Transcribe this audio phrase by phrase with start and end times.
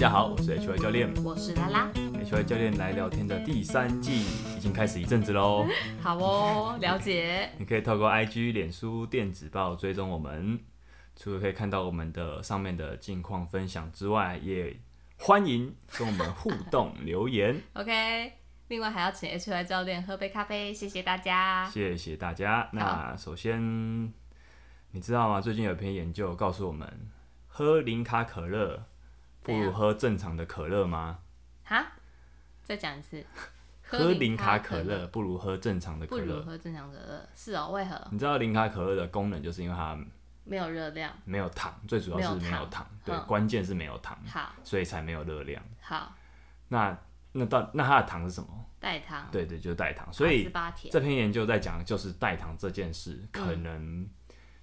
[0.00, 1.12] 家好，我是 H Y 教练。
[1.22, 1.90] 我是拉拉。
[2.18, 4.22] H Y 教练来聊天的第三季
[4.56, 5.66] 已经开始一阵子喽，
[6.00, 7.50] 好哦，了解。
[7.58, 10.58] 你可以透过 I G、脸书、电子报追踪我们，
[11.16, 14.74] 除了可以看到我们的上面的近况分享之外，也
[15.18, 17.60] 欢迎跟我们互动留言。
[17.76, 18.32] OK，
[18.68, 21.68] 另外还要请 H Y 教练喝杯咖啡，谢谢大家。
[21.70, 22.70] 谢谢大家。
[22.72, 23.60] 那首先，
[24.92, 25.42] 你知道吗？
[25.42, 26.88] 最近有一篇研究告诉我们，
[27.46, 28.86] 喝零卡可乐
[29.42, 31.18] 不如喝正常的可乐吗？
[31.64, 31.86] 哈，
[32.62, 33.24] 再讲一次。
[33.82, 36.42] 喝零卡可可乐不如喝正常的可不如乐。
[36.42, 37.70] 喝正常可乐，是哦？
[37.72, 38.00] 为何？
[38.12, 39.98] 你知道零卡可乐的功能，就是因为它
[40.44, 41.12] 没有热量。
[41.24, 45.60] 没有糖，最主要是没有糖对，嗯关键是没有糖，好，所以才没有热量。
[45.80, 46.14] 好，
[46.68, 46.96] 那
[47.32, 48.48] 那到那它的糖是什么？
[48.78, 49.26] 代糖。
[49.32, 50.06] 对对，就是代糖。
[50.12, 50.48] 所以。
[50.92, 54.08] 这篇研究在讲的就是代糖这件事，嗯可能、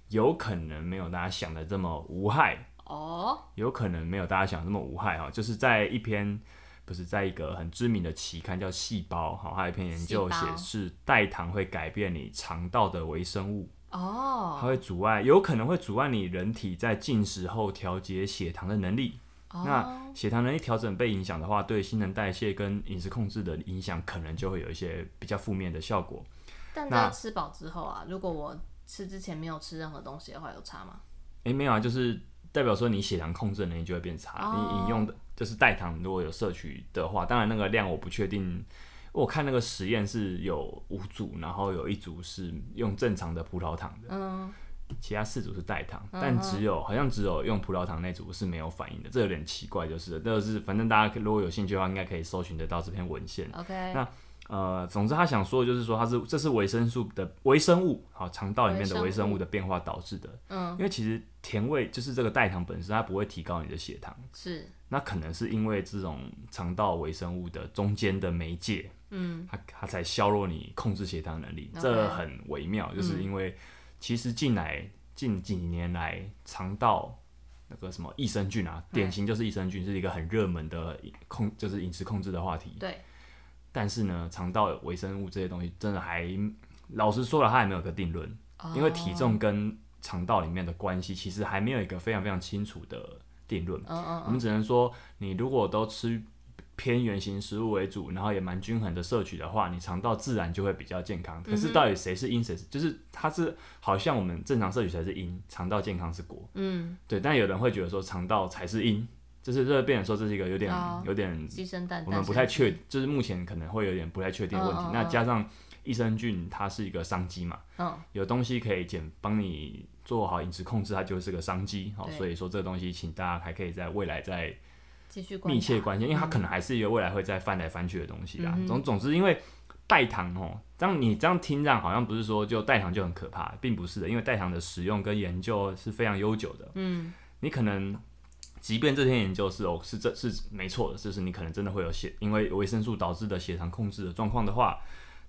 [0.08, 5.30] 有可能没有大家想的这么无害，哦，有可能没有大家想的这么无害哈。
[5.30, 6.40] 就是在一篇
[6.84, 14.58] 不是在一个很知名的期刊叫《细胞》哈，还有一篇研究显示代糖会改变你肠道的微生物哦。
[14.60, 19.20] 它哦，会阻碍，有可能会阻碍你人体在进食后调节血糖的能力。
[19.50, 26.24] 哦，那血糖能力调整被影响的话，对新陈代谢跟饮食控制的影响，可能就会有一些比较负面的效果。
[26.74, 31.00] 但那在吃饱之后啊，如果我吃之前没有吃任何东西的话，有差吗？
[31.44, 32.20] 诶，没有啊，就是
[32.52, 34.38] 代表说你血糖控制的能力就会变差。
[34.46, 38.64] 哦你饮用的就是代糖，如果有摄取的话，当然那个量我不确定。
[39.10, 44.52] 我看那个实验是有五组，然后有一组是用正常的葡萄糖的，嗯，
[45.00, 53.50] 其他四组是代糖，嗯但只有好像只有用葡萄糖那组是没有反应的，这有点奇怪，就是了这个是反正大家如果有兴趣的话，应该可以搜寻得到这篇文献。
[53.54, 54.06] OK，那
[54.48, 60.28] 呃，总之他想说的就是说，它是这是维生素的微生物，好肠道里面的微微生物生物的变化导致的。
[60.48, 73.56] 嗯，因为其实甜味就是这个代糖本身，它不会提高你的血糖，是，那可能是因为这种肠道微生物的中间的媒介，嗯，它它才削弱你控制血糖能力这很微妙，就是因为
[73.98, 77.18] 其实近来近几年来肠道
[77.66, 82.76] 那个什么益生菌啊，典型就是益生菌是一个很热门的控，就是饮食控制的话题。
[82.78, 83.00] 对，
[83.72, 86.28] 但是呢，肠道微生物这些东西真的还
[86.88, 88.70] 老实说了，它还没有个定论，哦。
[88.76, 93.80] 因为体重跟肠道里面的关系其实还没有一个非常非常清楚的定论。
[93.86, 96.22] 嗯嗯我们只能说，你如果都吃
[96.76, 101.42] 偏圆形食物为主，然后也蛮均衡的摄取的话，你肠道自然就会比较健康。
[101.42, 106.48] 可是到底谁是因，谁是就是它是好像我们正常摄取才是因，肠道健康是果。
[106.54, 109.06] 嗯，对，但有人会觉得说肠道才是因，
[109.42, 111.28] 就是这变成说这是一个有点、哦有点
[112.06, 114.82] 我们不太确，就是目前可能会有点不太确定的问题。
[114.82, 115.44] 嗯嗯嗯那加上
[115.88, 121.94] 益生菌它是一个商机嘛，嗯，有东西可以减帮你做好饮食控制，它就是个商机。
[121.96, 124.54] 好，对所以说这个东西，请大家还可以在未来再
[125.08, 128.52] 继续密切关心，因为它可能还是一个未来会再翻来翻去的东西啦。
[128.56, 129.40] 嗯总总之，因为
[129.86, 136.70] 代糖哦，这样你这样听这样好像不是说就代糖就很可怕，并不是的，因为代糖的使用跟研究是非常悠久的。
[136.74, 137.98] 嗯，你可能。
[138.60, 144.80] 即便这篇研究是哦是这是没错的，就是你可能真的会有血因为维生素导致的血糖控制的状况的话，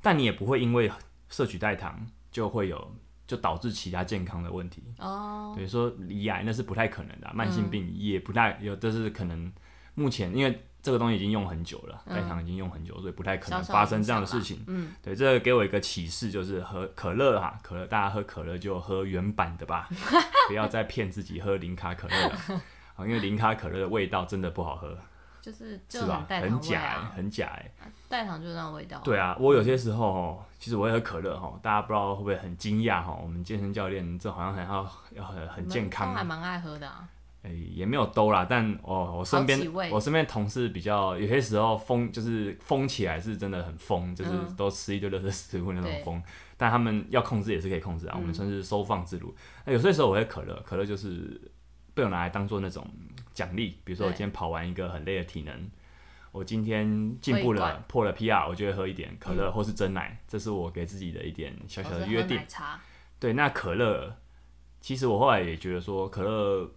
[0.01, 0.91] 但你也不会因为
[1.29, 2.95] 摄取代糖就会有
[3.27, 4.83] 就导致其他健康的问题。
[4.97, 9.51] 哦，对，说离癌那是不太可能的啊、慢性病也不太有，这是可能
[9.95, 14.63] 目前因为这个东西已经用很久了，代糖已经用很久，所以不太可能发生这样的事情。
[14.67, 19.89] 嗯，对，这个给我一个启示，就是喝可乐哈，可乐大家喝可乐就喝原版的吧，
[20.47, 22.61] 不要再骗自己喝零卡可乐了。
[22.99, 24.97] 因为零卡可乐的味道真的不好喝，
[25.41, 26.25] 就是就是吧？
[26.27, 27.71] 代糖味很假、欸啊，，很假哎、
[28.07, 28.99] 代糖就是那种味道。
[29.03, 33.17] 对啊，我有些时候哦，其实我也喝可乐哈，大家不知道会不会很惊讶哈？
[33.21, 37.07] 我们健身教练这好像很要要很很健康还蛮爱喝的啊。
[37.43, 46.21] 诶、也没有兜啦，但哦，我身边我身边同事比较有些时候疯，就是疯起来是真的很疯，就是嗯都吃一堆热的食物那种对疯。
[46.57, 49.33] 但他们要控制也是可以控制啊，我们嗯算是收放自如。
[49.63, 51.39] 那有些时候我会可乐，可乐就是
[51.93, 52.85] 被我拿来当做那种
[53.39, 55.69] 奖励，比如说我今天跑完一个很累的体能。
[56.31, 62.37] 我今天进步了破了 PR，我就会喝一点可乐或是真奶，这是我给自己的一点小小的约定。
[63.17, 64.13] 对，那可乐，
[64.81, 66.69] 其实我后来也觉得说，可乐，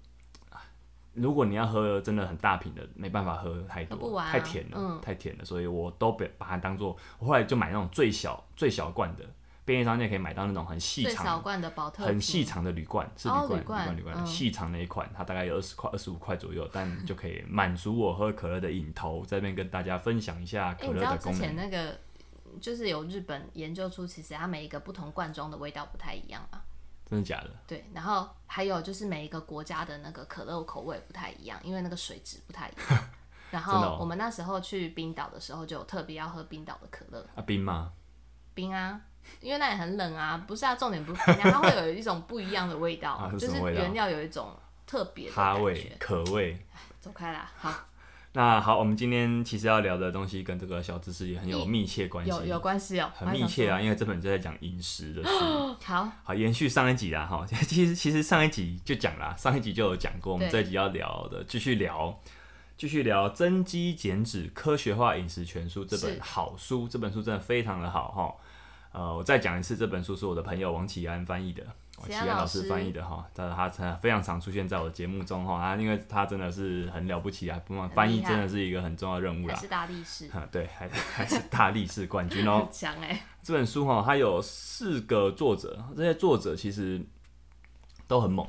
[1.15, 5.01] 如果你要喝真的很大瓶的，没办法喝太多，太甜了，嗯。
[5.03, 9.25] 太甜了，所以我都把把它当做，我后来就买那种最小最小罐的，
[9.65, 11.43] 便利商店可以买到那种很细最小长。
[11.43, 19.25] 罐的宝特很瓶细长的铝罐是铝罐，铝罐罐，铝罐，嗯细长的一款，它大概有二十块、二十五块左右，但 就可以满足我喝可乐的瘾头。
[19.25, 21.41] 在这边跟大家分享一下哎、可你知道之乐的功能。
[21.41, 21.99] 前那个
[22.61, 26.61] 就是有日本研究出，其实它每一个不同罐装的味道不太一样嘛。
[27.09, 27.51] 真的假的？
[27.67, 33.05] 对，然后还有就是每一个国家的那个可乐口味不太一样，因为那个水质不太一样。
[33.53, 37.93] 然真的哦后我们那时候去冰岛的时候，就有特别要喝冰岛的可乐，啊冰吗？
[38.55, 38.99] 冰啊，
[39.41, 40.45] 因为那里很冷啊。
[40.47, 44.55] 不是啊，重点不是它会有一种不一样的味道， 啊是就是么味道原料有一种
[44.87, 46.59] 特别的味觉。、可味。
[47.01, 47.75] 走开啦，好，
[48.35, 53.77] 那好，我们今天其实要聊的东西跟这个小知识也很有密切关系，有有关系哦，很密切啊。
[53.77, 55.75] 啊，因为这本就在讲饮食的书。
[55.85, 62.17] 好，好，延续上一集啦，哈，其实其实上一集就讲啦，上一集就有讲过，我们对这一集要聊的，继续聊，
[62.79, 68.33] 继续聊《增肌减脂科学化饮食全书》这本是好书，这本书真的非常的好哈。
[68.93, 71.65] 呃，我再讲一次，这本书是我的朋友王启安翻译的，
[71.99, 79.55] 王启启安老师师翻译的哈，他他他非常常出现在我的节目中哈，他因为他真的是很了不起啊，不翻译真的是一个很重要的任务啦。
[79.55, 82.69] 是大力士，哈， 对，还还是大力士冠军哦。
[82.73, 87.03] 强哎，这本书哈，它有四个作者，这些作者其实
[88.07, 88.47] 都很猛，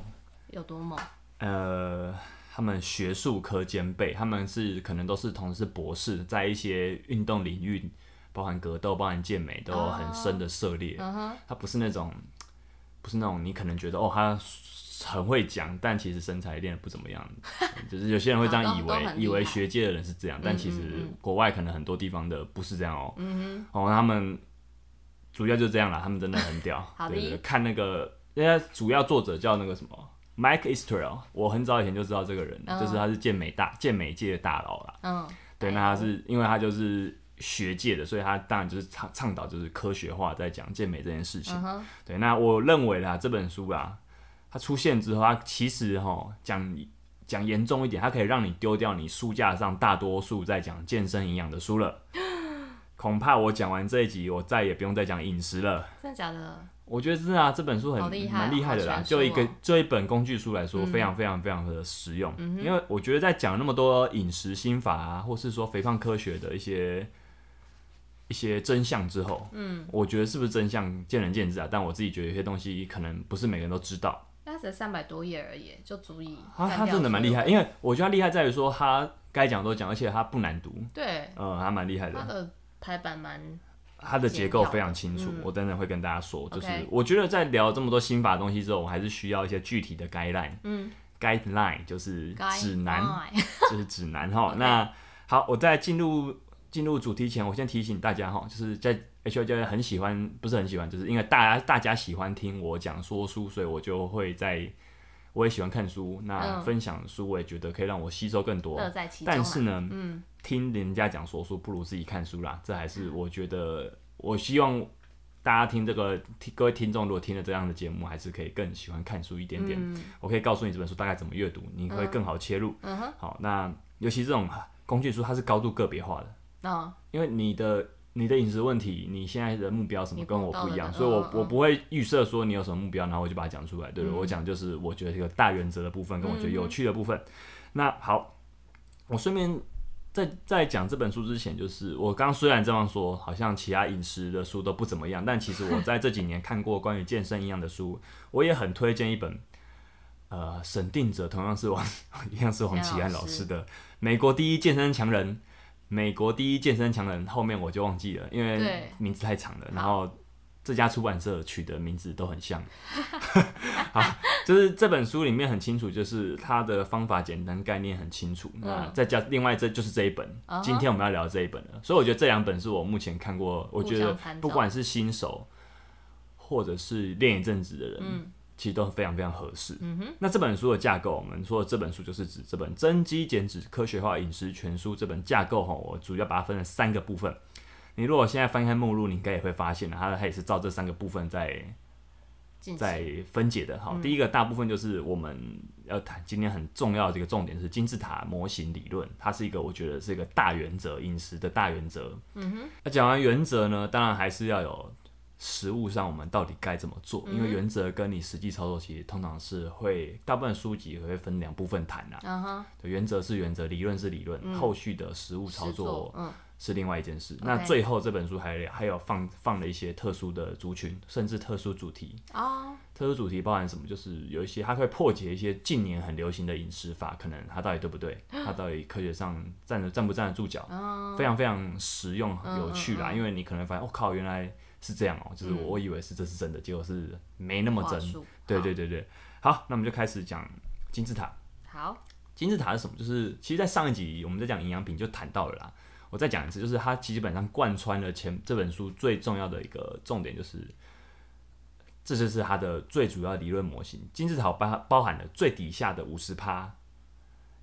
[0.49, 0.99] 有多猛？
[1.39, 2.13] 呃，
[2.53, 7.89] 他们学术科兼备，他们是可能都是同时是博士，在一些运动领域，
[8.33, 10.97] 包含格斗、包含健美，都有很深的涉猎。
[11.47, 12.11] 他不是那种，
[13.01, 14.37] 不是那种你可能觉得哦，他
[15.05, 17.25] 很会讲，但其实身材练的不怎么样，
[17.89, 23.13] 就是有些人会这样以为，以为学界的人是这样，但其实国外可能很多地方的不是这样哦。
[23.17, 24.37] 嗯哦，他们
[25.31, 26.85] 主要就这样啦，他们真的很屌。
[27.09, 32.79] 对对对看那个，人家主要作者叫那个什么 Mike Israel，我很早以前就知道这个人，嗯。
[32.79, 34.99] 就是他是健美大健美界的大佬啦。
[35.01, 35.27] 嗯，
[35.59, 41.55] 对，哎那他是因为他就是学界的，所以他当然就是倡倡导就是科学化在讲健美这件事情。
[42.05, 43.97] 对，那我认为啦，这本书啊，
[44.51, 46.75] 它出现之后，它其实哈讲
[47.25, 52.01] 讲严重一点，它可以让你丢掉你书架上大多数在讲健身营养的书了。
[52.95, 55.85] 恐怕我讲完这一集，我再也不用再讲饮食了。
[56.01, 56.65] 真的假的？
[56.85, 59.01] 我觉得是啊，这本书很厉害哦蛮厉害的啦。
[59.01, 62.33] 就一个哦就一本工具书来说，嗯非常非常非常的实用。
[62.61, 67.09] 因为我觉得在讲那么多饮食心法啊，或是说肥胖科学的一些
[68.33, 71.67] 一些真相之后，嗯，我觉得是不是真相见仁见智啊。
[71.69, 74.27] 但我自己觉得有些东西可能不是每个人都知道。
[74.45, 82.19] 那才三百多页而已，就足以他他真的蛮厉害，因为我觉得他厉害在于说他该讲都讲，而且他不难读，对嗯，他蛮厉害的。
[82.19, 82.49] 他的
[82.81, 83.39] 排版蛮
[83.99, 86.49] 它的结构非常清楚，我等等会跟大家说。
[86.49, 90.51] 就是我觉得在聊这么多心法的东西之后，我还是需要一些具体的 guideline。
[90.63, 90.91] 嗯
[91.21, 93.01] guideline 就是指南，
[93.71, 94.55] 就是指南哈。
[94.59, 94.91] 那
[95.25, 96.35] 好，我在进入
[96.73, 104.67] 进入主题前，我先提醒大家哈，就是在 H O 教练很喜欢，不是很喜欢，就是因为大家大家喜欢听我讲说书，所以我就会在。
[105.35, 108.77] 我也喜欢看书，那嗯分享书我也觉得可以让我吸收更多。
[108.77, 109.35] 乐在其中啊。
[109.35, 114.79] 但是呢，嗯，听人家讲说书不如自己看书啦，这还是我觉得，我希望
[115.41, 119.81] 大家听这个，听各位听众如果听了这样的节目，还是可以更喜欢看书一点点。
[120.19, 122.75] 我可以告诉你这本书大概怎么阅读，你会更好切入。
[123.17, 124.47] 好，那尤其这种
[124.85, 133.91] 工具书，它是高度个别化的，嗯，因为你的你的饮食问题，你现在的目标什么跟我不一样，所以我我不会预设说你有什么目标，然后我就把它讲出来。
[133.91, 137.21] 对了，我讲就是我觉得一个大原则的部分，跟我觉得有趣的部分。
[137.73, 138.37] 那好，
[139.07, 139.59] 我顺便
[140.11, 147.99] 在在讲这本书之前，就是我刚刚虽然这样说，好像其他饮食的书都不怎么样，但其实我在这几年看过关于健身营养的书，
[148.31, 149.39] 我也很推荐一本。
[150.29, 151.85] 呃，审定者同样是王，
[152.31, 153.63] 一样是王启安老师的
[153.99, 155.35] 《美国第一健身强人》。
[155.93, 159.69] 美国第一健身强人后面我就忘记了，因为名字太长了。
[159.71, 160.09] 然后
[160.63, 162.63] 这家出版社取的名字都很像。
[163.93, 164.01] 好，
[164.43, 168.51] 就是这本书里面很清楚，就是它的方法简单，概念很清楚。
[168.55, 170.27] 那再加另外这就是这一本
[170.63, 171.79] 今天我们要聊这一本了。
[171.83, 175.47] 所以我觉得这两本是我目前看过，我觉得不管是新手
[176.35, 178.31] 或者是练一阵子的人，嗯
[178.63, 179.75] 其实都非常非常合适。
[180.19, 187.35] 那这本书的架构，我们说的这本书就是指这本《增肌减脂科学化饮食全书》这本架构哈，我主要把它分成三个部分。
[187.95, 191.75] 你如果现在翻开目录，你应该也会发现它它也是照这三个部分在
[192.77, 193.77] 在分解的。
[193.81, 195.37] 好，第一个大部分就是我们
[195.83, 202.17] 要谈今天很重要的一个重点是金字塔模型理论，它是一个我觉得是一个大原则，饮食的大原则。
[202.35, 204.93] 嗯哼，那讲完原则呢，当然还是要有
[205.45, 212.19] 实物上我们到底该怎么做，因为原则跟你实际操作其实通常是会大部分书籍会分两部分谈啊。
[212.23, 216.15] 嗯哼，对原则是原则，理论是理论，后续的实物操作
[216.57, 217.37] 是另外一件事。
[217.41, 222.15] 那最后这本书还还有放放了一些特殊的族群，甚至特殊主题。
[222.33, 223.85] 哦，特殊主题包含什么？
[223.85, 228.23] 就是有一些它会破解一些近年很流行的饮食法，可能它到底对不对？
[228.29, 230.65] 它到底科学上站得站不站得住脚？
[231.17, 233.11] 非常非常实用有趣啦。
[233.11, 234.49] 因为你可能发现，我、靠，原来
[234.83, 237.99] 是这样哦、就是我我以为是这是真的，结果是没那么真。
[238.45, 239.07] 对对对对，
[239.39, 240.45] 好，那我们就开始讲
[240.91, 241.31] 金字塔。
[241.65, 241.97] 好，
[242.35, 242.95] 金字塔是什么？
[242.97, 245.73] 就是其实，在上一集我们在讲营养品就谈到了啦。
[246.09, 250.67] 我再讲一次，就是它基本上贯穿了前这本书最重要的一个重点，就是
[252.03, 254.07] 这就是它的最主要理论模型。
[254.11, 256.75] 金字塔包包含了最底下的五十趴。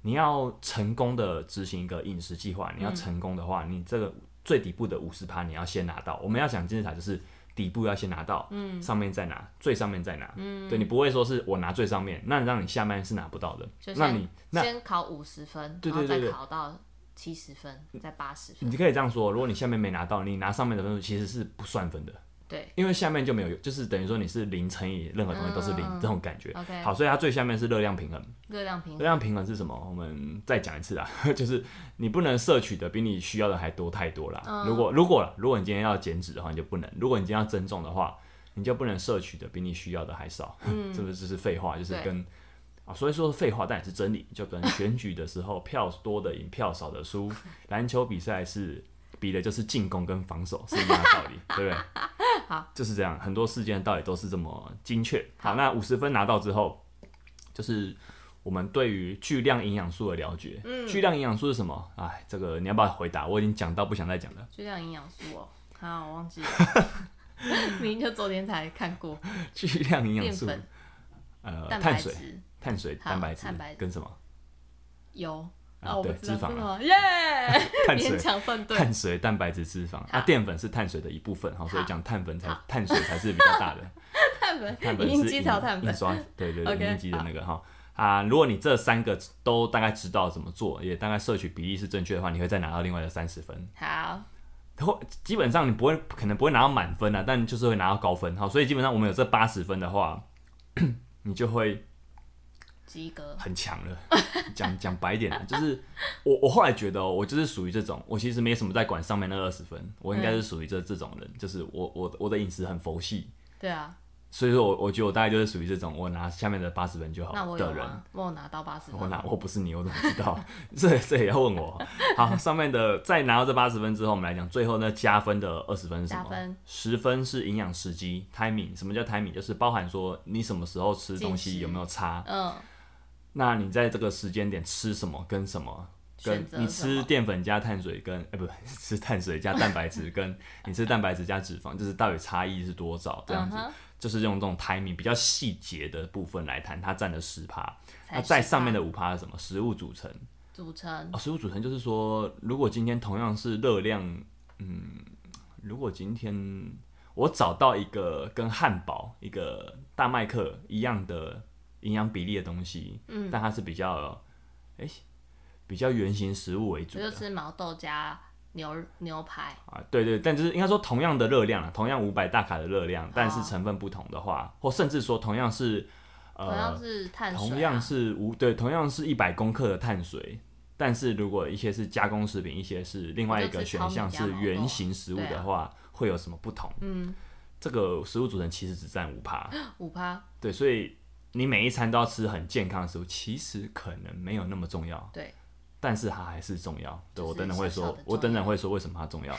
[0.02, 4.10] 你要成功的执行一个饮食计划，你要成功的话，你这个
[4.44, 6.18] 最底部的五十趴你要先拿到。
[6.22, 7.20] 我们要讲金字塔，就是
[7.54, 13.68] 底部要先拿到，嗯，上面再拿，最上面再拿，嗯，对你不会说是我拿最上面，那让你下面是拿不到的。
[13.96, 16.78] 那你先考五十分，对对对，再考到
[17.14, 18.70] 七十分，再八十分。
[18.70, 22.12] 你可以这样说，如果你下面没拿到，你拿上面的分数其实是不算分的。
[22.50, 26.50] 对，因为下面就没有，就是等于说你是零乘以任何东西都是零这种感觉。
[26.50, 28.20] OK，好，所以它最下面是热量平衡。
[28.48, 29.72] 热量平衡，热量平衡是什么？
[29.88, 31.64] 我们再讲一次啊， 就是
[31.96, 34.42] 你不能摄取的比你需要的还多太多了。
[34.66, 38.18] 如果如果如果你今天要减脂的话，你就不能；如果你今天要增重的话，
[38.54, 40.58] 你就不能摄取的比你需要的还少。
[40.66, 42.26] 嗯， 这个只是废话，就是跟
[42.84, 44.26] 啊，所以说废话，但也是真理。
[44.34, 47.30] 就跟选举的时候，票多的赢，票少的输。
[47.68, 48.84] 篮球比赛是。
[49.20, 51.76] 比的就是进攻跟防守是一样的道理，对不对？
[52.48, 55.24] 好，就是这样，很多事件的道理都是这么精确。
[55.36, 56.84] 好，那五十分拿到之后，
[57.54, 57.94] 就是
[58.42, 60.60] 我们对于巨量营养素的了解。
[60.64, 61.92] 嗯，巨量营养素是什么？
[61.96, 63.26] 哎，这个你要不要回答？
[63.26, 64.48] 我已经讲到不想再讲了。
[64.50, 65.48] 巨量营养素哦，
[65.78, 66.48] 好，我忘记了，
[67.80, 69.16] 明明就昨天才看过。
[69.54, 70.48] 巨量营养素，
[71.42, 73.46] 呃，碳水、碳水、蛋白质
[73.78, 74.10] 跟什么？
[75.12, 75.48] 油。
[75.80, 76.94] 啊，对，脂肪啊，耶，
[77.86, 78.18] 碳水、
[78.66, 83.80] 对，碳水、蛋白质、脂肪啊，淀粉是碳水的一部分哈，所以讲碳粉才碳水才是比较大的。
[84.38, 87.62] 碳粉，碳粉是印刷，对对对，印机的那个哈。
[87.94, 93.68] 啊，如果你这三个都大概知道怎么做，也大概摄取比例是正确的话，你会再拿到另外的三十分。
[93.74, 94.22] 好，
[94.80, 98.36] 或基本上你不会可能不会拿到满分啊，但就是会拿到高分。
[98.36, 100.22] 好，所以基本上我们有这八十分的话，
[101.22, 101.86] 你就会。
[102.92, 103.96] 及格很强了，
[104.52, 105.80] 讲讲白点，就是
[106.24, 113.30] 我我后来觉得，我就是属于这种，我其实没什么在管上面那二十分，我应该是属于这这种人，就是我我我的饮食很佛系，
[113.60, 113.94] 对啊，
[114.32, 120.38] 所以说我我觉得我大概就是属于这种，我拿下面的八十分就好的人，我拿到八十分，我拿我不是你，我怎么知道？
[120.76, 121.80] 这这也要问我。
[122.16, 126.56] 好，上面的再拿到这八十分之后，我们来讲最后那加分的二十分是什么？
[126.66, 129.32] 十分是营养时机 timing，什么叫 timing？
[129.32, 132.52] 就是包含说你什么时候吃东西有没有差，嗯。
[133.32, 135.88] 那你在这个时间点吃什么跟什么？
[136.22, 143.24] 跟你吃淀粉加碳水跟哎不 吃碳水加蛋白质，跟你吃蛋白质加脂肪，就是到底差异是多少？
[143.26, 143.56] 这样子
[143.98, 147.74] 就是用这种 timing 比较细节的部分来谈，它占了十趴。
[148.12, 149.38] 那在上面的五趴是什么？
[149.38, 150.12] 食物组成。
[150.52, 151.08] 组成。
[151.10, 154.02] 哦，食物组成就是说，如果今天同样是热量，
[154.58, 154.90] 嗯，
[155.62, 156.70] 如果今天
[157.14, 161.42] 我找到一个跟汉堡、一个大麦克一样的。
[161.80, 164.22] 营养比例的东西，嗯，但它是比较，
[164.76, 164.88] 哎，
[165.66, 168.20] 比较圆形食物为主的，就吃毛豆加
[168.52, 169.56] 牛牛排。
[169.66, 175.88] 啊，对对，但就是应该说同样的热量啊，同样五百大卡的热量，但是成分不同的话，或甚至说同样是，
[176.34, 180.38] 呃，同样是碳水，同样是五对，同样是一百公克的碳水，
[180.76, 186.70] 但是如果一些是加工食品，一些是另外一个选项是圆形食物的话，会有什么不同？
[186.80, 187.14] 嗯，
[187.58, 190.96] 这个食物组成其实只占五趴，五趴，对，所以。
[191.32, 195.10] 你每一餐都要吃很健康的食物，其实可能没有那么重要。
[195.12, 195.32] 对，
[195.78, 197.02] 但是它还是重要。
[197.14, 199.36] 对我等等会说，我等等会说为什么它重要。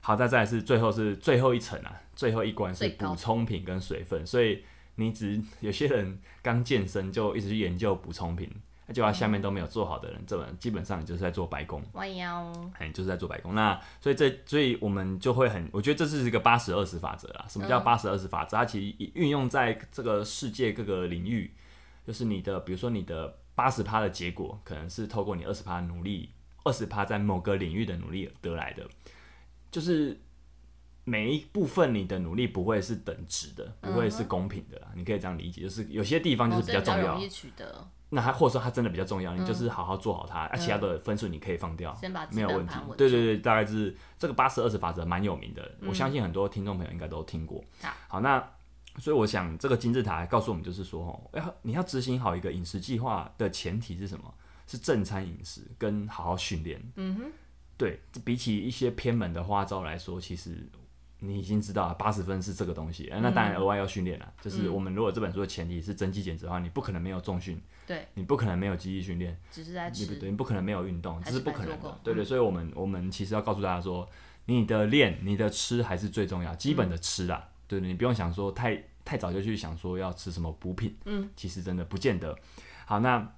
[0.00, 4.26] 好，再再是最后是最后一层啊，最后一关是补充品跟水分。
[4.26, 4.62] 所以
[4.96, 8.50] 你只有些人刚健身就一直去研究补充品。
[8.86, 11.82] 那就他下面都没有做好的人，这基本上你就是在做白工。
[12.78, 13.54] 哎，就是在做白工。
[13.54, 17.44] 那所以这，所以我们就会很，我觉得这是一个八十二十法则啦。
[17.48, 18.56] 什么叫八十二十法则？
[18.56, 21.52] 它其实运用在这个世界各个领域，
[22.06, 26.30] 就是你的，比如说你的八十趴的结果，可能是透过你二十趴努力，
[26.62, 28.88] 二十趴在某个领域的努力得来的。
[29.68, 30.20] 就是
[31.02, 34.88] 每一部分你的努力不会是等值的，不会是公平的啦。
[34.94, 37.18] 你可以这样理解，就是有些地方就是比较重要。
[38.08, 41.96] 那还或者说它真的比较重要，你就是好好做好它，而其他的分数你可以放掉，
[42.30, 42.74] 没有问题。
[42.96, 47.62] 对对对，大概是这个八十二十法则蛮有名的，我相信很多听众朋友应该都听过。
[48.08, 48.38] 好，那
[48.98, 54.32] 所以我想这个金字塔告诉我们就是说，哦，要你要执行好一个饮食计划的前提是什么？
[54.66, 56.80] 是正餐饮食跟好好训练。
[56.94, 57.32] 嗯哼，
[57.76, 60.68] 对比起一些偏门的花招来说，其实。
[61.20, 64.32] 你已经知道八十分是这个东西，那当然额外要训练了。
[64.40, 72.00] 就是我们如果这本书的前提是增肌减脂的话，你不可能没有重训，对，你不可能没有肌力训练，只是在吃，对，你不可能没有运动，这是不可能的。
[72.04, 74.08] 对对，所以我们我们其实要告诉大家说，
[74.44, 82.36] 你的练，你的吃还是最重要，基本的吃啦，对对，你不用想说太太早就去想说要吃什么补品，嗯，其实真的不见得。
[82.84, 83.32] 好，那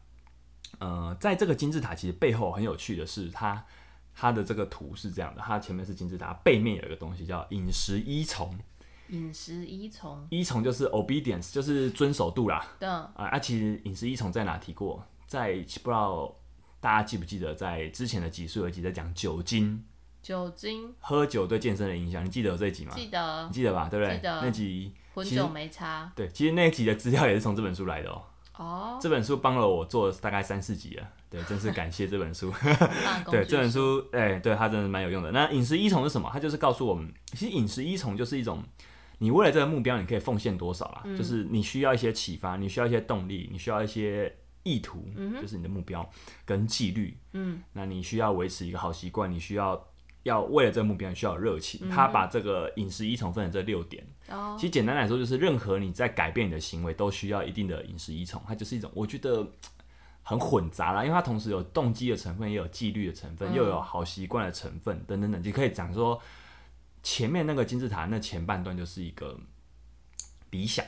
[0.80, 3.64] 呃，在这个金字塔其实背后很有趣的是，它
[4.20, 8.52] 它的这个图是这样的，它前面是金字塔，背面有一个东西叫饮食依从。
[9.10, 12.66] 饮食依从依从就是 obedience，就是遵守度啦。
[12.80, 15.06] 的啊啊，其实饮食依从在哪提过？
[15.28, 16.34] 在不知道
[16.80, 19.84] 大家记不记得，在之前的集数有一集在讲酒精，
[20.20, 22.92] 酒精，喝酒对健身的影响，你记得有这一集吗？
[22.96, 23.88] 记得你记得吧？
[23.88, 24.16] 对不对？
[24.16, 28.24] 记得那集其实没差对，其实那一集的资料也是从这本书来的哦。
[28.58, 32.52] 哦，这本书帮了我做大概三四集了，对，真是感谢这本书。
[33.30, 35.30] 对，这本书，哎、对它真的蛮有用的。
[35.30, 36.28] 那饮食依从是什么？
[36.32, 38.62] 它就是告诉我们，其实饮食依从就是一种，
[39.18, 41.02] 你为了这个目标，你可以奉献多少啦？
[41.04, 46.08] 嗯就是你需要一些启发，你需要一些动力，你需要一些意图，嗯就是你的目标
[46.44, 47.16] 跟纪律。
[47.34, 49.80] 嗯，那你需要维持一个好习惯，你需要
[50.28, 51.88] 要为了这个目标，需要有热情。
[51.88, 54.06] 他把这个饮食依从分成这六点。
[54.56, 58.42] 其实简单来说，就是任何你在改变你的行为，都需要一定的饮食依从。
[58.46, 59.46] 它就是一种，我觉得
[60.22, 65.42] 很混杂啦，因为它同时有动机的成分，也有纪律的成分，嗯又有好习惯的成分，等等等。
[65.42, 66.20] 你可以讲说，
[67.02, 69.38] 前面那个金字塔那前半段就是一个
[70.50, 70.84] 理想，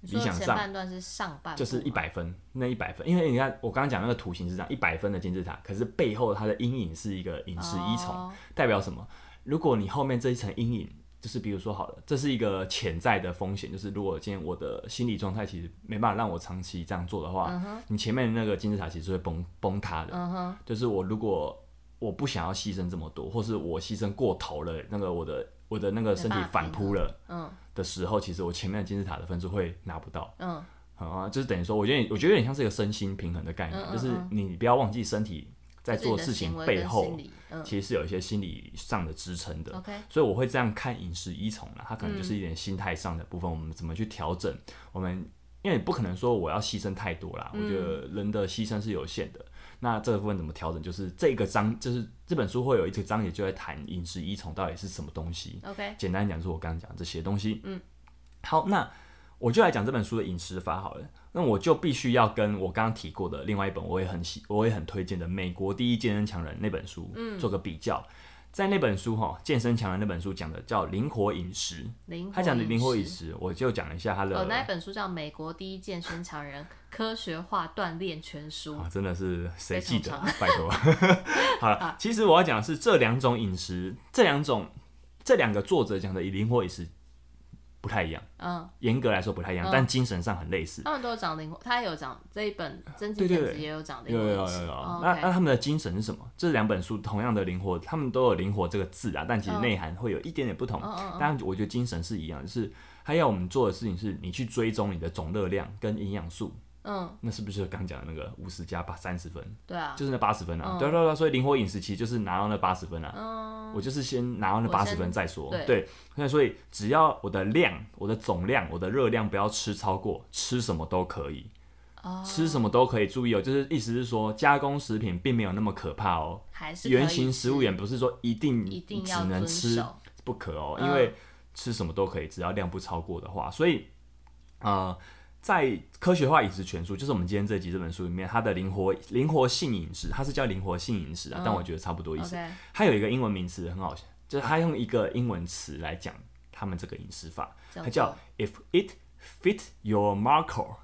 [0.00, 8.14] 理想上半段是上半就是一百分，那一百分，因为你看我刚刚讲那个图形是这样，一百分的金字塔，可是背后它的阴影是一个饮食依从。
[8.14, 9.06] 哦代表什么？
[9.44, 10.90] 如果你后面这一层阴影，
[11.20, 20.10] 就是比如说好了，这是一个潜在的风险，就是如果今天我的心理状态其实没办法让我长期这样做的话，你前面的那个金字塔其实会崩崩塌的。
[20.12, 21.56] 嗯哼，就是我如果
[21.98, 30.34] 我不想要牺牲这么多，或是我牺牲过头了，那个我的我的那个身体反扑了嗯的时候，其实我前面的金字塔的分数会拿不到。
[30.38, 30.62] 嗯
[30.96, 35.48] 啊，就是等于说，我觉得我觉得有点像是一个身心平衡的概念，嗯嗯就是你不要忘记身体
[35.80, 37.16] 在做事情背后
[37.64, 39.76] 其实是有一些心理上的支撑的。
[39.78, 44.52] ，OK，所以我会这样看饮食依从啦，它可能就是一点心态上的部分，我们怎么去调整？
[44.90, 45.24] 我们
[45.62, 49.44] 因为不可能说我要牺牲太多啦，我觉得人的牺牲是有限的。
[49.80, 50.82] 那这个部分怎么调整？
[50.82, 55.60] 就是这个章，就是这本书会有一个章节就在谈饮食依从到底是什么东西。
[55.64, 57.60] OK，简单讲，就是我刚刚讲的这些东西。
[57.64, 57.80] 嗯，
[58.42, 58.90] 好，那
[59.38, 61.08] 我就来讲这本书的饮食法好了。
[61.32, 68.04] 那我就必须要跟我刚刚提过的另外一本我也很喜，我也很推荐的《美国第一健身强人》那本书，嗯，做个比较。
[68.58, 73.32] 在那本书哈，《健身强人》那本书讲的叫灵活饮食，灵他讲的灵活饮食。
[73.38, 78.74] 我就讲一下他的哦，那一本书叫《美国第一健身强人科学化锻炼全书》。
[78.80, 80.28] 啊，真的是谁记得啊？
[80.40, 80.68] 拜托。
[81.62, 84.66] 好了，其实我要讲的是这两种饮食，这两种
[85.22, 86.84] 这两个作者讲的以灵活饮食
[87.80, 90.82] 不太一样，嗯，严格来说不太一样，嗯但精神上很类似。
[90.82, 94.28] 他们都有讲灵活，他也有讲这一本真对对对经简直也有讲灵有活。
[94.28, 96.28] 有有有有，哦那那他们的精神是什么？
[96.36, 100.80] 这两本书同样的灵活，他们都有灵活这个字啊，但其实嗯内涵会有一点点不同。
[100.82, 102.70] 嗯嗯嗯当然，我觉得精神是一样，就是
[103.04, 106.52] 他要我们做的事情是，你去追踪你的总热量跟营养素，
[106.90, 109.44] 嗯，那是不是刚讲的那个五十加八三十分？
[109.66, 110.78] 对啊，就是那八十分啊，嗯。
[110.78, 115.66] 对对对，所以灵活饮食其实就是拿到那八十分啊，嗯，我就是先拿到那八十分再说，对。
[115.66, 121.46] 对，那所以只要我的量、我的总量、我的热量不要吃超过，吃什么都可以，
[122.02, 122.22] 哦。
[122.24, 123.06] 吃什么都可以。
[123.06, 129.84] 注意哦，就是意思是说加工食品并没有那么可怕哦，还是原型食物也不是说一定只一定要遵能吃。
[130.24, 130.86] 不可哦，嗯。
[130.88, 131.14] 因为
[131.54, 133.88] 吃什么都可以，只要量不超过的话，所以
[134.60, 134.96] 呃，
[135.40, 135.66] 在
[135.98, 142.36] 《科学化饮食全书》就是我们今天这集这本书里面，它的灵活灵活性饮食，它是叫灵活性饮食啊，嗯但我觉得差不多意思。
[142.74, 143.94] 它有一个英文名词很好，
[144.28, 146.14] 就是它用一个英文词来讲
[146.52, 148.92] 他们这个饮食法，它叫叫 If it
[149.42, 150.76] fit your marker。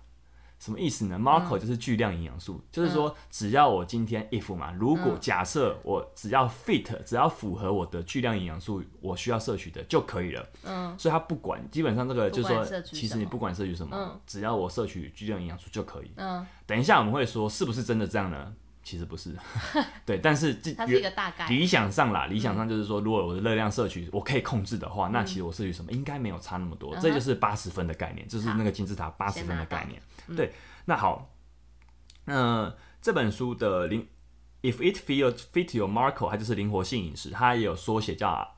[0.64, 10.48] 什么意思呢？marker 就是巨量营养素，就是说只要我今天 if 嘛，如果假设我只要 fit，只要符合我的巨量营养素，我需要摄取的就可以了。
[10.64, 16.10] 嗯，所以它不管，基本上这个就是说其实你不管摄取什么，嗯只要我摄取巨量营养素就可以。
[16.16, 18.54] 嗯，等一下我们会说是不是真的这样呢？
[18.82, 19.34] 其实不是，
[20.04, 21.48] 对，但是这它是一个大概。
[21.48, 29.98] 理想上啦，理想上就是说，如果我的热量摄取我可以控制的话，那其实我摄取什么应该没有差那么多，嗯这就是八十分的概念，就是那个金字塔八十分的概念。
[30.36, 30.52] 对，
[30.86, 31.30] 那好，
[32.24, 34.06] 那这本书的灵
[34.62, 38.56] ，if it Feels fit your marker，它就是灵活性饮食，它也有缩写叫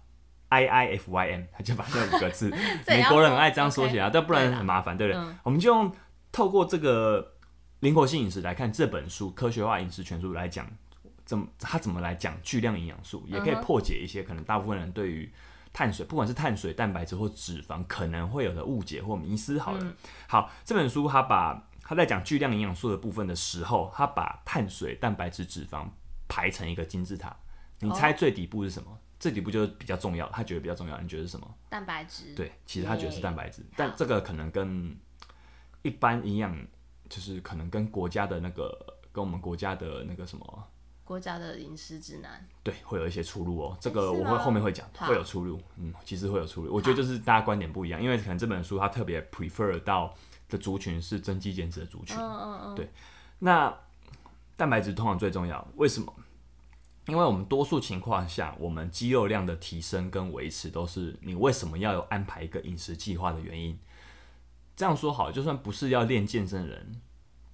[0.49, 2.49] I I F Y M，它 就把这五个字，
[2.87, 5.21] 美国人很爱这样缩写啊但不然很麻烦，对不对？
[5.21, 5.39] 嗯。
[5.43, 5.93] 我们就用
[6.31, 7.35] 透过这个
[7.81, 10.67] 灵活性饮食来看这本书《科学化饮食全书》来讲，
[11.25, 15.31] 怎么它怎么来讲巨量营养素，也可以破解一些可能大部分人对于
[15.77, 19.59] 碳水，不管是碳水、蛋白质或脂肪可能会有的误解或迷思。
[19.59, 19.95] 好了，嗯
[20.27, 25.87] 好，这本书它把他在讲巨量营养素的部分的时候，他把碳水、蛋白质、脂肪
[26.29, 27.37] 排成一个金字塔。
[27.81, 28.99] 你猜最底部是什么？
[29.21, 31.55] 最底部就是比较重要，他觉得比较重要，你觉得是什么？
[31.69, 32.35] 蛋白质。
[32.35, 34.99] 对，其实他觉得是蛋白质，但这个可能跟
[35.83, 36.57] 一般营养，
[37.11, 38.75] 就是可能跟国家的那个
[39.13, 40.69] 跟我们国家的那个什么，
[41.07, 43.79] 国家的饮食指南，对，会有一些出入哦。
[43.81, 45.59] 这个我会后面会讲，会有出入。
[45.77, 46.75] 嗯，其实会有出入。
[46.75, 50.13] 我觉得就是大家观点不一样，因为可能这本书它特别 prefer 到
[50.49, 52.17] 的族群是增肌减脂的族群。
[52.19, 52.91] 嗯嗯嗯，对
[53.39, 53.73] 那
[54.57, 56.13] 蛋白质通常最重要，为什么？
[57.07, 63.79] 因为我们多数情况下，我们肌肉量的提升跟维持都是你为什么要有安排一个饮食计划的原因。
[64.75, 67.01] 这样说好，就算不是要练健身的人，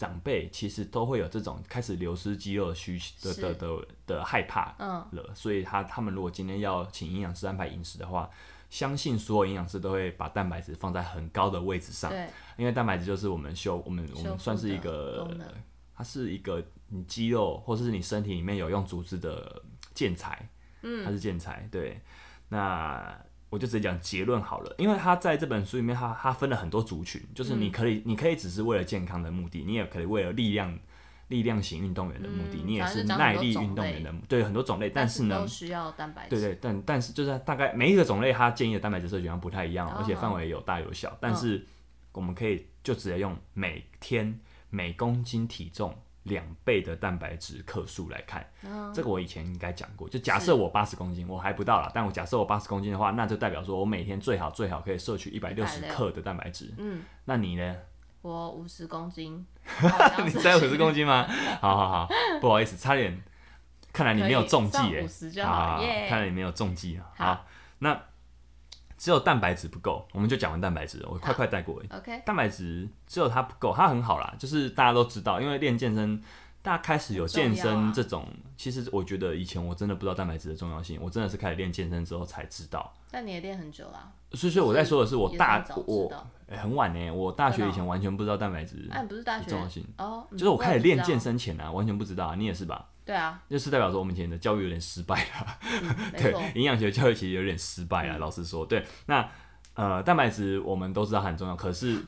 [0.02, 8.28] 长辈其实都会有这种开始流失肌肉的需的的的的害怕嗯，了，所以他他们如果今天要请营养师安排饮食的话，
[8.68, 12.12] 相信所有营养师都会把蛋白质放在很高的位置上，
[12.56, 15.30] 因为蛋白质就是我们修我们我们算是一个，
[15.94, 19.62] 它是一个你肌肉或者是你身体里面有用组织的
[19.94, 20.48] 建材，
[20.82, 22.00] 嗯，它是建材，对。
[22.48, 23.16] 那
[23.52, 30.78] 我就直接讲结论好了，因为他在这本书里面，他他分了很多族群，就是你可以、你可以只是为了健康的目的，你也可以为了力量
[31.28, 41.14] 力量型运动员的目的，嗯你也是耐力运动员的目，对，很多种类，但是呢都，需要蛋白质，对对，但但是就是大概每一个种类，它建议的蛋白质摄取量不太一样，哦而且范围有大有小。
[41.20, 41.62] 但是
[42.12, 48.46] 我们可以就直接用每天每公斤体重两倍的蛋白质克数来看。
[48.94, 56.72] 这个我以前应该讲过，就假设我八十公斤，我还不到啦，但我假设我八十公斤的话，那就代表说我每天最好最好可以摄取一百六十克的蛋白质。
[56.78, 57.76] 嗯，那你呢？
[58.22, 59.44] 我五十公斤，
[60.24, 61.26] 你在五十公斤吗？
[61.60, 62.08] 好好好，
[62.40, 63.20] 不好意思，差点。
[63.92, 65.78] 看来你没有中计耶五，十就好。
[66.08, 67.04] 看来你没有中计啊。
[67.14, 67.46] 好好，
[67.80, 68.00] 那
[69.02, 71.82] 只有蛋白质不够，我们就讲完蛋白质，我快快带过。
[71.90, 76.22] OK，蛋白质只有它不够，它很好啦，就是大家都知道，因为练健身，
[76.62, 78.24] 大家开始有健身这种，
[78.56, 82.94] 其实我觉得以前我真的不知道蛋白质的重要性，我真的是开始练健身之后才知道。
[83.10, 86.08] 但你也练很久啦，所以，所以我在说的是我大我、
[86.56, 92.86] 很晚呢，我大学以前完全不知道蛋白质哎，你不是大学的重要性，哦，嗯就是我开始练健，身前啊，完全不知道啊，你也是吧？
[93.04, 95.58] 道对啊，就是代表说我们以前的教育有点失败 了。
[96.16, 98.64] 对错，，营养学教育其实有点失败啊，嗯老实说。
[98.64, 99.28] 对，那
[99.74, 101.98] 呃，蛋白质我们都知道很重要，可是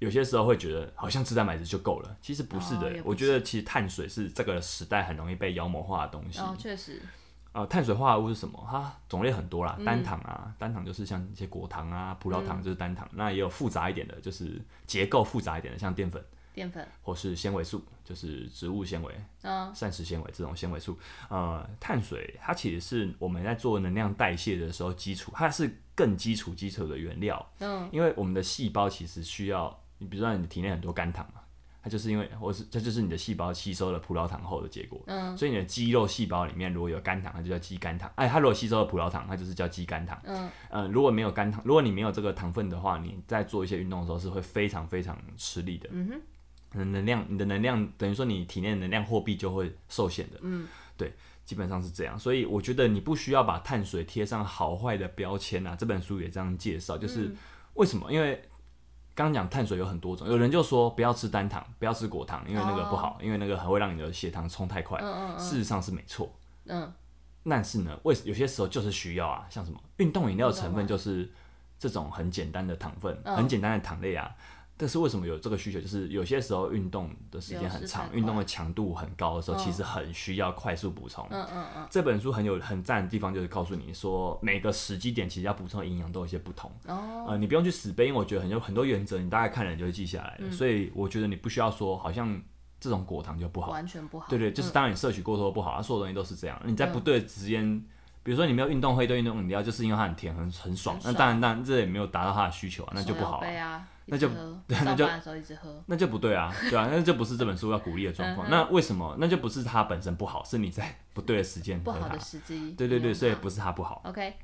[0.00, 2.92] 有些时候会觉得好像吃蛋白质就够了，其实不是的。
[3.04, 6.40] 我觉得其实碳水是这个时代很容易被妖魔化的东西。
[6.40, 7.00] 哦，确实，
[7.52, 8.66] 呃，碳水化合物是什么？
[8.68, 16.20] 它种类很多嗯啦，单糖啊，单糖就是像一些果糖啊、葡萄糖就是单糖，那也有复杂一点的，就是结构复杂一点的，像淀粉
[16.52, 19.14] 淀粉，或是纤维素，就是植物纤维。
[19.42, 31.40] 嗯，膳食纤维这种纤维素，呃，碳水它其实是我们在做能量代谢的时候基础，它是更基础基础的原料，嗯，因为我们的细胞其实需要，你比如说你体内很多肝糖嘛，
[31.82, 46.20] 它就是因为或是这就是你的细胞吸收了葡萄糖后的结果，嗯，所以你的肌肉细胞里面如果有肝糖，它就叫肌肝糖，哎，它如果吸收了葡萄糖，它就是叫肌肝糖，嗯，呃，如果没有肝糖，如果你没有这个糖分的话，你在做一些运动的时候是会非常非常吃力的，嗯哼，
[46.74, 50.38] 能量，你的能量等于说你体内的能量货币就会受限的。
[50.42, 52.18] 嗯，对，基本上是这样。
[52.18, 55.76] 所以我觉得你不需要把碳水贴上好坏的标签啊。
[55.76, 57.36] 这本书也这样介绍，就是嗯
[57.74, 58.10] 为什么？
[58.12, 58.42] 因为
[59.14, 64.98] 刚刚讲碳水有很多种，有人就说不要吃单糖，不要吃果糖，因为那个不好，因为那个还会让你的血糖冲太快。
[65.00, 66.34] 哦嗯嗯事实上是没错，
[66.66, 66.92] 嗯
[67.44, 71.30] 但是呢，为有些时候就是需要啊，像什么运动饮料成分就是
[71.78, 74.34] 这种很简单的糖分，嗯很简单的糖类啊。
[74.76, 75.80] 但是为什么有这个需求？
[75.80, 81.24] 就是有些时候运动的时间很长，运动的强度很高的时候，嗯其实很需要快速补充。
[81.30, 86.70] 嗯嗯嗯，这本书很有很赞的地方，就是告诉你说每个时机点其实要补充的营养都有一些不同。
[86.86, 90.50] 哦，呃，你不用去死背，因为我觉得很有很多原则，你大概看了你就会记下来嗯。
[90.50, 92.42] 所以我觉得你不需要说好像
[92.80, 96.60] 这种果糖就不好，完全不好，对对，就是嗯当然你摄取过多不好，啊，所有东西都是这样。
[96.64, 97.84] 你在不对的时间，
[98.22, 105.08] 比如说你没有运动会对运动饮料，就是因为它很甜很很爽，那当然当然这也没有达到它的需求啊，那就不好啊、手摇杯啊，那就对那就
[105.86, 108.48] 那就不对啊，对啊， 那就不是这本书要鼓励的状况。
[108.50, 109.16] 那为什么？
[109.18, 112.18] 那就不是它本身不好，是你在不对的时间不好的。
[112.20, 114.02] 时机，对对对，所以不不是它不好。
[114.04, 114.34] OK，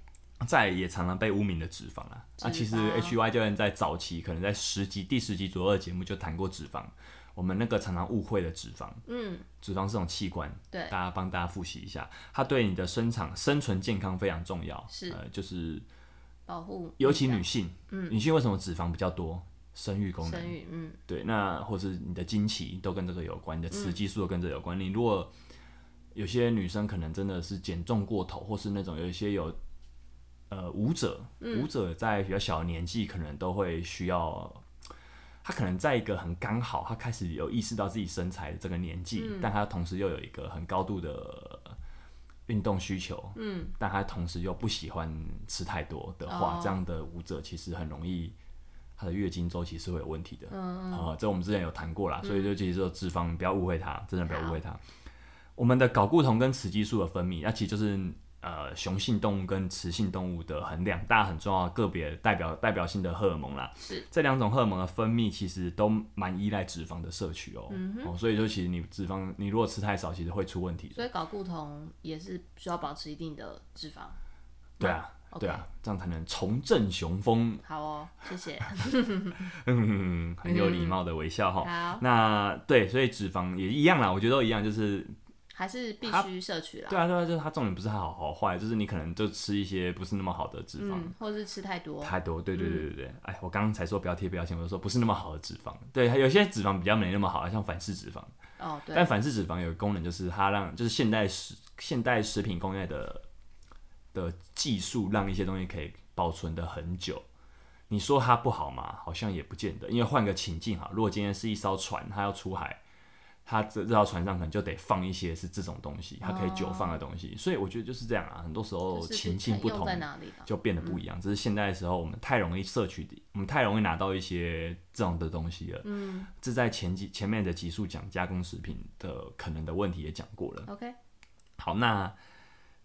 [0.46, 6.82] 再也常常被污名的脂肪啊，啊，其实 H Y 教练在早期可能在十集第十集左右的节目就谈过脂肪，
[7.38, 10.82] 我们那个常常误会的脂肪，嗯，脂肪是种器官，对。
[10.90, 15.12] 大家帮大家复习一下，它对你的生长生存健康非常重要，是。
[15.12, 15.80] 呃，就是
[16.44, 18.10] 保护，尤其女性，嗯。
[18.10, 19.40] 女性为什么脂肪比较多？
[19.72, 24.76] 生育功能，生育，嗯，对，那或是你的经期都跟这个有关，你的雌激素都跟这个有关。
[24.76, 25.30] 你如果
[26.14, 29.56] 有些女生可能真的是减重过头，或是那种有一些有
[30.48, 34.52] 呃舞者，舞者在比较小的年纪可能都会需要，
[35.48, 41.58] 他可能在一个很刚好，他开始有意识到自己身材的这个年纪，但他同时又有一个很高度的
[42.48, 45.10] 运动需求，嗯，但他同时又不喜欢
[45.46, 46.60] 吃太多的话，哦。
[46.62, 48.30] 这样的舞者其实很容易
[48.94, 50.48] 他的月经周期是会有问题的。
[50.50, 54.78] 嗯啊、这我们之前有谈过啦，所以就其实说脂肪不要误会他，真的不要误会他。
[55.54, 57.98] 我们的睾固酮跟雌激素的分泌，那其实就是
[58.48, 63.70] 呃雄性动物跟雌性动物的很两大很重要的个别代表代表性的荷尔蒙啦。
[63.76, 67.70] 是这两种荷尔蒙的分泌其实都蛮依赖脂肪的摄取哦。
[68.04, 70.94] 哦，所以说其实你脂肪你如果吃太少，其实会出问题的。
[70.94, 74.02] 所以搞固酮也是需要保持一定的脂肪。
[74.78, 77.58] 对啊对啊，这样才能重振雄风。
[77.62, 78.58] 好哦，谢谢。
[79.66, 81.64] 嗯， 很有礼貌的微笑哈。
[81.64, 85.06] 好，那对，所以脂肪也一样啦，我觉得都一样，就是
[85.58, 86.88] 还是必须摄取啦。
[86.88, 90.92] 对啊，对啊，就是它重点不是它好好坏，就是你可能就吃一些不是那么好的脂肪。
[90.92, 92.00] 嗯，或是吃太多。
[92.00, 98.22] 太多，对对对对对，哎，我刚刚才说不要贴标签，我就说不是那么好的脂肪，对，有些脂肪比较没那么好，像反式脂肪，
[98.60, 103.20] 哦，对但，反式脂肪有个功能，就是它让就是现代食现代食品工业的
[104.14, 107.20] 的技术，让一些东西可以保存的很久。
[107.88, 108.96] 你说它不好吗？
[109.04, 112.80] 好像也不见得，因为换个情境哈，如果今天是一艘船，它要出海，
[113.50, 119.88] 它这这条船上可能就得放一些是这种东西，它可以久放的东西，所以我觉得就是这样啊，很多时候情境不同？
[120.44, 121.18] 就变得不一样。
[121.18, 125.80] 只是现在的时候，我们太容易摄取，我们太容易拿到一些这种的东西了。
[125.84, 130.64] 嗯，这在前几前面的集数讲加工食品的可能的问题也讲过了。
[130.66, 130.92] OK，
[131.56, 132.14] 好，那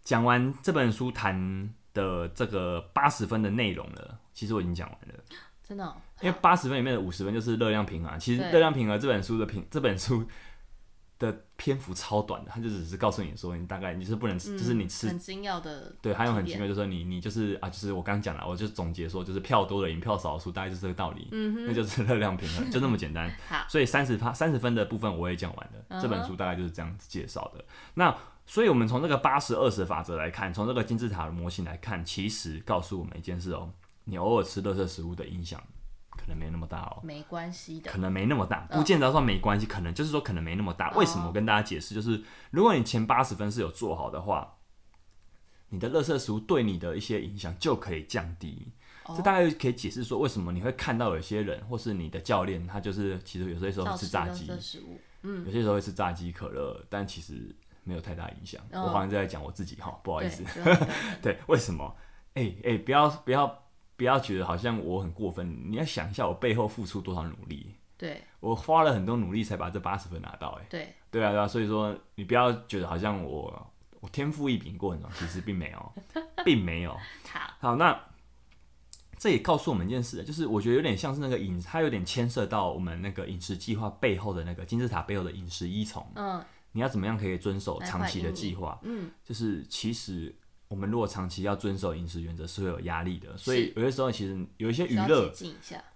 [0.02, 5.22] 讲完这本书谈的这个八十分的内容了，其实我已经讲完了。
[5.66, 10.22] 真的哦、因为八十分里面的五十分就是热量平衡啊，其实热量平衡这本书的平这本书
[11.24, 23.34] 的篇幅超短的，他就只是告诉你说你大概你是不能吃，就是你吃很精要的，对，还有很精妙，就是说你你就是啊，就是我刚刚讲了，我就总结说，就是票多的赢票少的输，大概就是这个道理，嗯、那就是热量平衡，就那么简单。
[23.48, 27.64] 好，所以三十趴三十分的部分我也讲完了，这本书大概就是这样子介绍的。
[27.94, 33.70] 那所以我们从这个八十二十法则来看，从这个金字塔的模型来看，其实告诉我们一件事哦，
[34.04, 35.62] 你偶尔吃垃圾食物的影响
[36.24, 37.00] 可能没那么大哦。
[37.02, 37.98] 没关系的可。
[37.98, 40.90] 能没那么大，不见得说没关系，可能就是说可能没那么大。
[40.92, 41.26] 为什么？
[41.26, 44.56] 我跟大家解释，就是如果你前八十分是有做好的话，
[45.68, 48.72] 你的垃圾食物对你的一些影响就可以降低。
[49.14, 54.98] 这大概可以解释说，为什么你会看到有些人，或是你的教练，他就是其实有些时候吃炸鸡，圾食物，
[55.44, 58.62] 有些时候会吃炸鸡、可乐，但其实没有太大影响。
[58.72, 60.42] 哦我好像在讲我自己哈，不好意，思。
[61.20, 61.94] 对，为什么？
[62.32, 63.46] 哎、哎、不要不要
[63.96, 67.74] 不要觉得好像我很过分，你要想一下我背后付出多少努力。
[67.96, 75.92] 对我花了很多努力才把这八十分拿到、哎，对，对啊，对啊，所以说你不要觉得好像我我天赋异禀过很多，其实并没有，
[76.44, 76.92] 并没有。
[77.28, 77.98] 好，好，那
[79.16, 86.06] 这也告诉我们一件事，就是我觉得有点像是那个饮，它有点牵涉到我们那个饮食计划背后的那个金字塔背后的饮食依从。
[86.16, 86.44] 嗯
[86.76, 88.76] 你要怎么样可以遵守长期的计划？
[88.82, 90.34] 嗯，就是其实
[90.68, 95.32] 我们如果长期要遵守饮食原则是会有压力的，所以有些时候其实有一些娱乐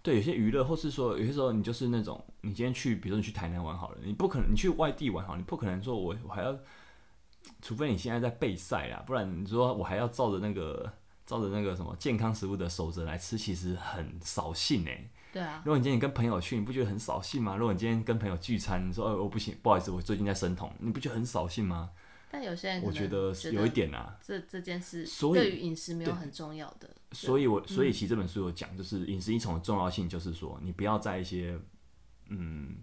[0.02, 6.57] 对，有些娱乐，或是说有些时候你就是那种，你今天去，比如说你去台南玩好了，你不可能你去外地玩好了，你不可能说我我还要，
[7.62, 10.92] 除非你现在在备赛啦，不然你说我还要照着那个
[11.26, 17.57] 照着那个什么健康食物的守则来吃，其实很扫兴哎、对啊，如果你今天跟朋友去，你不觉得很扫兴吗？
[17.57, 21.90] 如果你今天跟朋友聚餐，你说哦我不行，不好意思，我最近在生酮，你不觉得很扫兴吗？
[22.30, 31.58] 但有些人我觉得有一点啊，这这件事所对于饮食没有很重要的，所以我所以其实这本书有讲，就是饮食依从的重要性，就是说你不要在一些，
[32.28, 32.76] 嗯，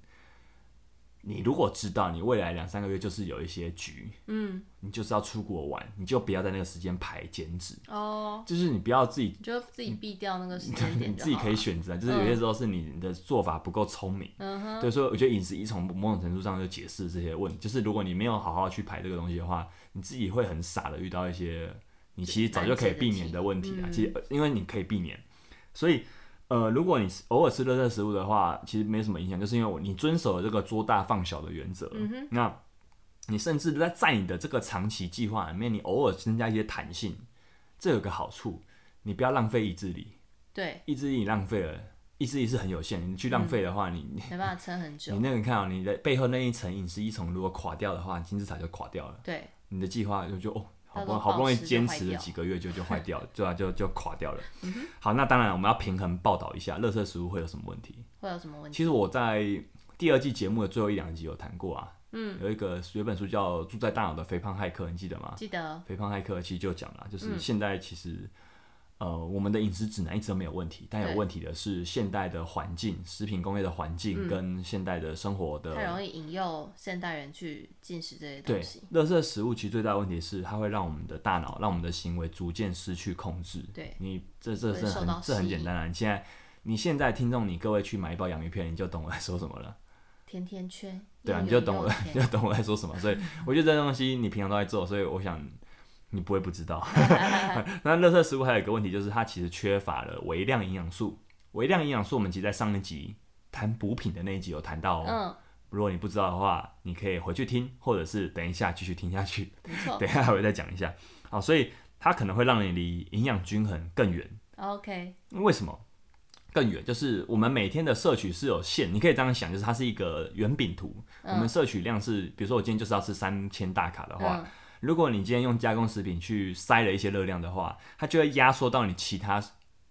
[1.28, 14.30] 你如果知道你未来两三个月就是有一些局，嗯，你就是要出国玩，你就不要在那个时间排兼职，哦，就是你不要自己你就自己避掉那个时间点你自己可以选择啊，就是有些时候是你的做法不够聪明。
[14.38, 21.74] 嗯哼，对，所以我觉得饮食一从某种程度上就解释这些问题，就是如果你没有好好去排这个东西的话，你自己会很傻的遇到一些
[22.14, 23.82] 你其实早就可以避免的问题啊。
[23.82, 25.20] 难其实呃因为你可以避免，
[25.74, 26.04] 所以
[26.48, 32.62] 呃，如果你偶尔吃垃圾食物的话，其实没什么影响，就是因为我你遵守了这个桌大放小的原则，嗯那
[33.28, 37.18] 你甚至在在你的这个长期计划里面，你偶尔增加一些弹性，
[37.80, 38.62] 这有个好处，
[39.04, 40.14] 你不要浪费意志力，
[40.54, 41.80] 对，意志力你浪费了。
[42.18, 49.20] 意志力是很有限，你去浪费的话，你你没办法撑很久你，那个看啊、你的背后那一层饮食一层如果垮掉的话，金字塔就垮掉了。
[49.22, 50.66] 对，你的计划就就哦，
[51.04, 54.42] 好好不容易坚持了几个月就就 坏掉了，对啊，就就垮掉了。
[54.64, 58.04] 嗯好，那当然我们要平衡报道一下，垃圾食物会有什么问题？
[58.22, 58.78] 会有什么问题？
[58.78, 59.46] 其实我在
[59.98, 65.34] 第二季节目的最后一两集有谈过啊，嗯，有一个有一本书叫《住在大脑的肥胖骇客》，你记得吗？
[65.36, 68.30] 记得肥胖骇客其实就讲了，嗯就是现在其实。
[69.06, 83.64] 呃，我们的饮食指南一直都没有问题，但有问题的是现代的环境、食品工业的环嗯境跟现代的生活的太容易引诱现代人去进食这些东西，，垃圾食物其实最大的问题是，它会让我们的大脑、让我们的行为逐渐失去控制。
[83.72, 85.86] 对你这这会是很这很简单啊！
[85.86, 86.26] 你现在
[86.64, 89.78] 你现在听众，你各位去买一包洋芋片，你就懂我在说什么了。
[90.26, 92.98] 甜甜圈，对啊， 你就懂我，你就懂我在说什么。
[92.98, 95.40] 所以我觉得这东西你平常都在做，所以我想
[96.16, 96.86] 你不会不知道。
[97.84, 101.20] 那垃圾食物还有一个问题就是它其实缺乏了微量营养素。
[101.52, 103.16] 微量营养素我们其实在上一集
[103.52, 105.06] 谈补品的那一集有谈到哦。
[105.08, 105.36] 嗯，
[105.70, 109.52] 如果你不知道的话，你可以回去听，或者是等一下继续听下去。
[110.00, 110.94] 等一下还会再讲一下。
[111.30, 114.30] 好，所以它可能会让你离营养均衡更远。
[114.58, 115.80] ，OK，为什么
[116.54, 116.84] 更远？
[116.84, 124.46] 就是我们每天的摄取是有限，你可以这样想，就是它是一个圆饼图，我们摄取量是，比如说我今天就是要吃三千大卡的话，嗯，
[124.86, 129.44] 如果你今天用加工食品去塞了一些热量的话，它就会压缩到你其他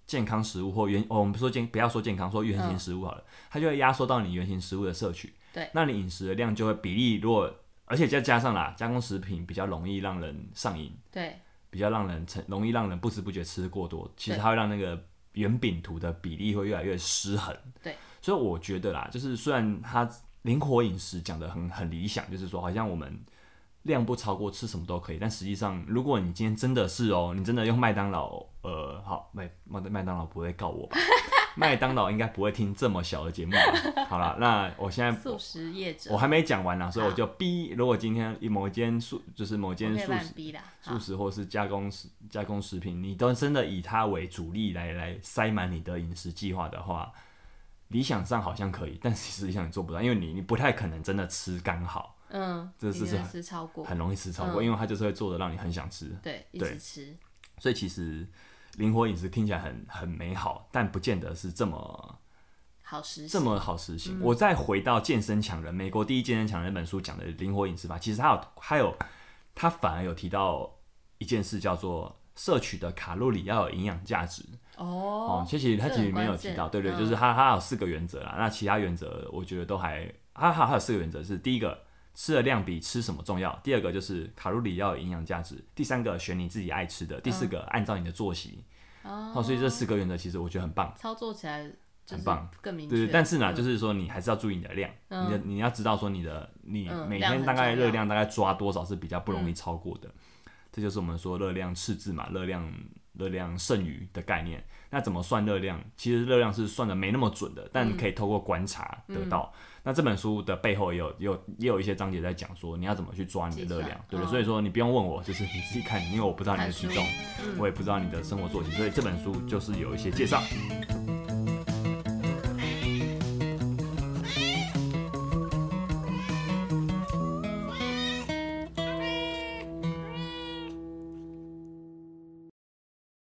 [0.07, 5.35] 健康食物或原，哦，我们不说健，不要说健康，说原型食物好了，它就会压缩到你原型食物的摄取。
[5.52, 7.52] 对，那你饮食的量就会比例，如果
[7.87, 11.38] 而且再加上啦，加工食品比较容易让人上瘾，对，
[11.70, 15.02] 比较让人成容易让人不知不觉吃过多，其实它会让那个
[15.33, 17.57] 圆饼图的比例会越来越失衡。
[17.83, 20.09] 对，所以我觉得啦，就是虽然它
[20.42, 23.18] 灵活饮食讲的很很理想，就是说好像我们
[23.85, 30.97] 量不超过吃什么都可以，但实际上如果你今天真的是哦，你真的用麦当劳，呃，好麦麦麦当劳不会告我吧？
[31.57, 34.05] 麦当劳应该不会听这么小的节目吧？
[34.09, 37.73] 好了，那我现在素食业者，我还没讲完呢，所以我就逼。
[37.77, 40.35] 如果今天某一间素就是某间素食
[40.81, 47.12] 素食或是加工食加工食品，你都真的以它为主力来来塞满你的饮食计划的话，
[47.88, 53.16] 理想上好像可以，但实际上你做不到，因为你你不太可能真的吃刚好，嗯，这是是
[53.85, 56.07] 很容易吃超过，因为它就是会做的让你很想吃。
[56.20, 57.16] 对，一直吃，
[57.59, 58.27] 所以其实
[58.77, 62.18] 灵活饮食听起来很很美好，但不见得是这么
[62.83, 64.20] 好实这么好实行。
[64.20, 68.97] 我再回到《健身强人》，美国第一健身强人那本书讲的灵活饮食法，其实它有还有
[69.55, 70.79] 它反而有提到
[71.18, 74.42] 一件事，叫做摄取的卡路里要有营养价值。
[74.77, 78.35] 哦哦，，其实它这其实没有提到，对对，嗯就是它它有四个原则啦。
[78.37, 81.79] 那其他原则我觉得都还，它还还有四个原则是：第一个，
[82.14, 88.64] 吃的量比吃什么重要；第二个就是卡路里要有营养价值；第三个，选你自己爱吃的；第四个，按照你的作息。
[89.03, 90.94] 哦，所以这四个原则其实我觉得很棒。
[90.96, 91.70] 操作起来
[92.09, 100.09] 很棒更明确，对对，但是呢，嗯就是说你还是要注意你的量，你的你要知道说你的你嗯每天大概热量大概抓多少是比较不容易超过的，
[100.72, 102.72] 这就是我们说热量赤字嘛，热量
[103.14, 104.64] 热量剩余的概念。
[104.90, 105.83] 那怎么算热量？
[105.96, 109.53] 其实热量是算的没那么准的，但可以透过观察得到。
[109.87, 114.27] 那这本书的背后也有也有也有一些章节在讲说你要怎么去抓你的热量，对不对？
[114.27, 117.07] 嗯所以说你不用问我，就是你自己看，因为我不知道你的体重，
[117.59, 120.42] 我也不知道你的生活作息，所以这本书就是有一些介绍。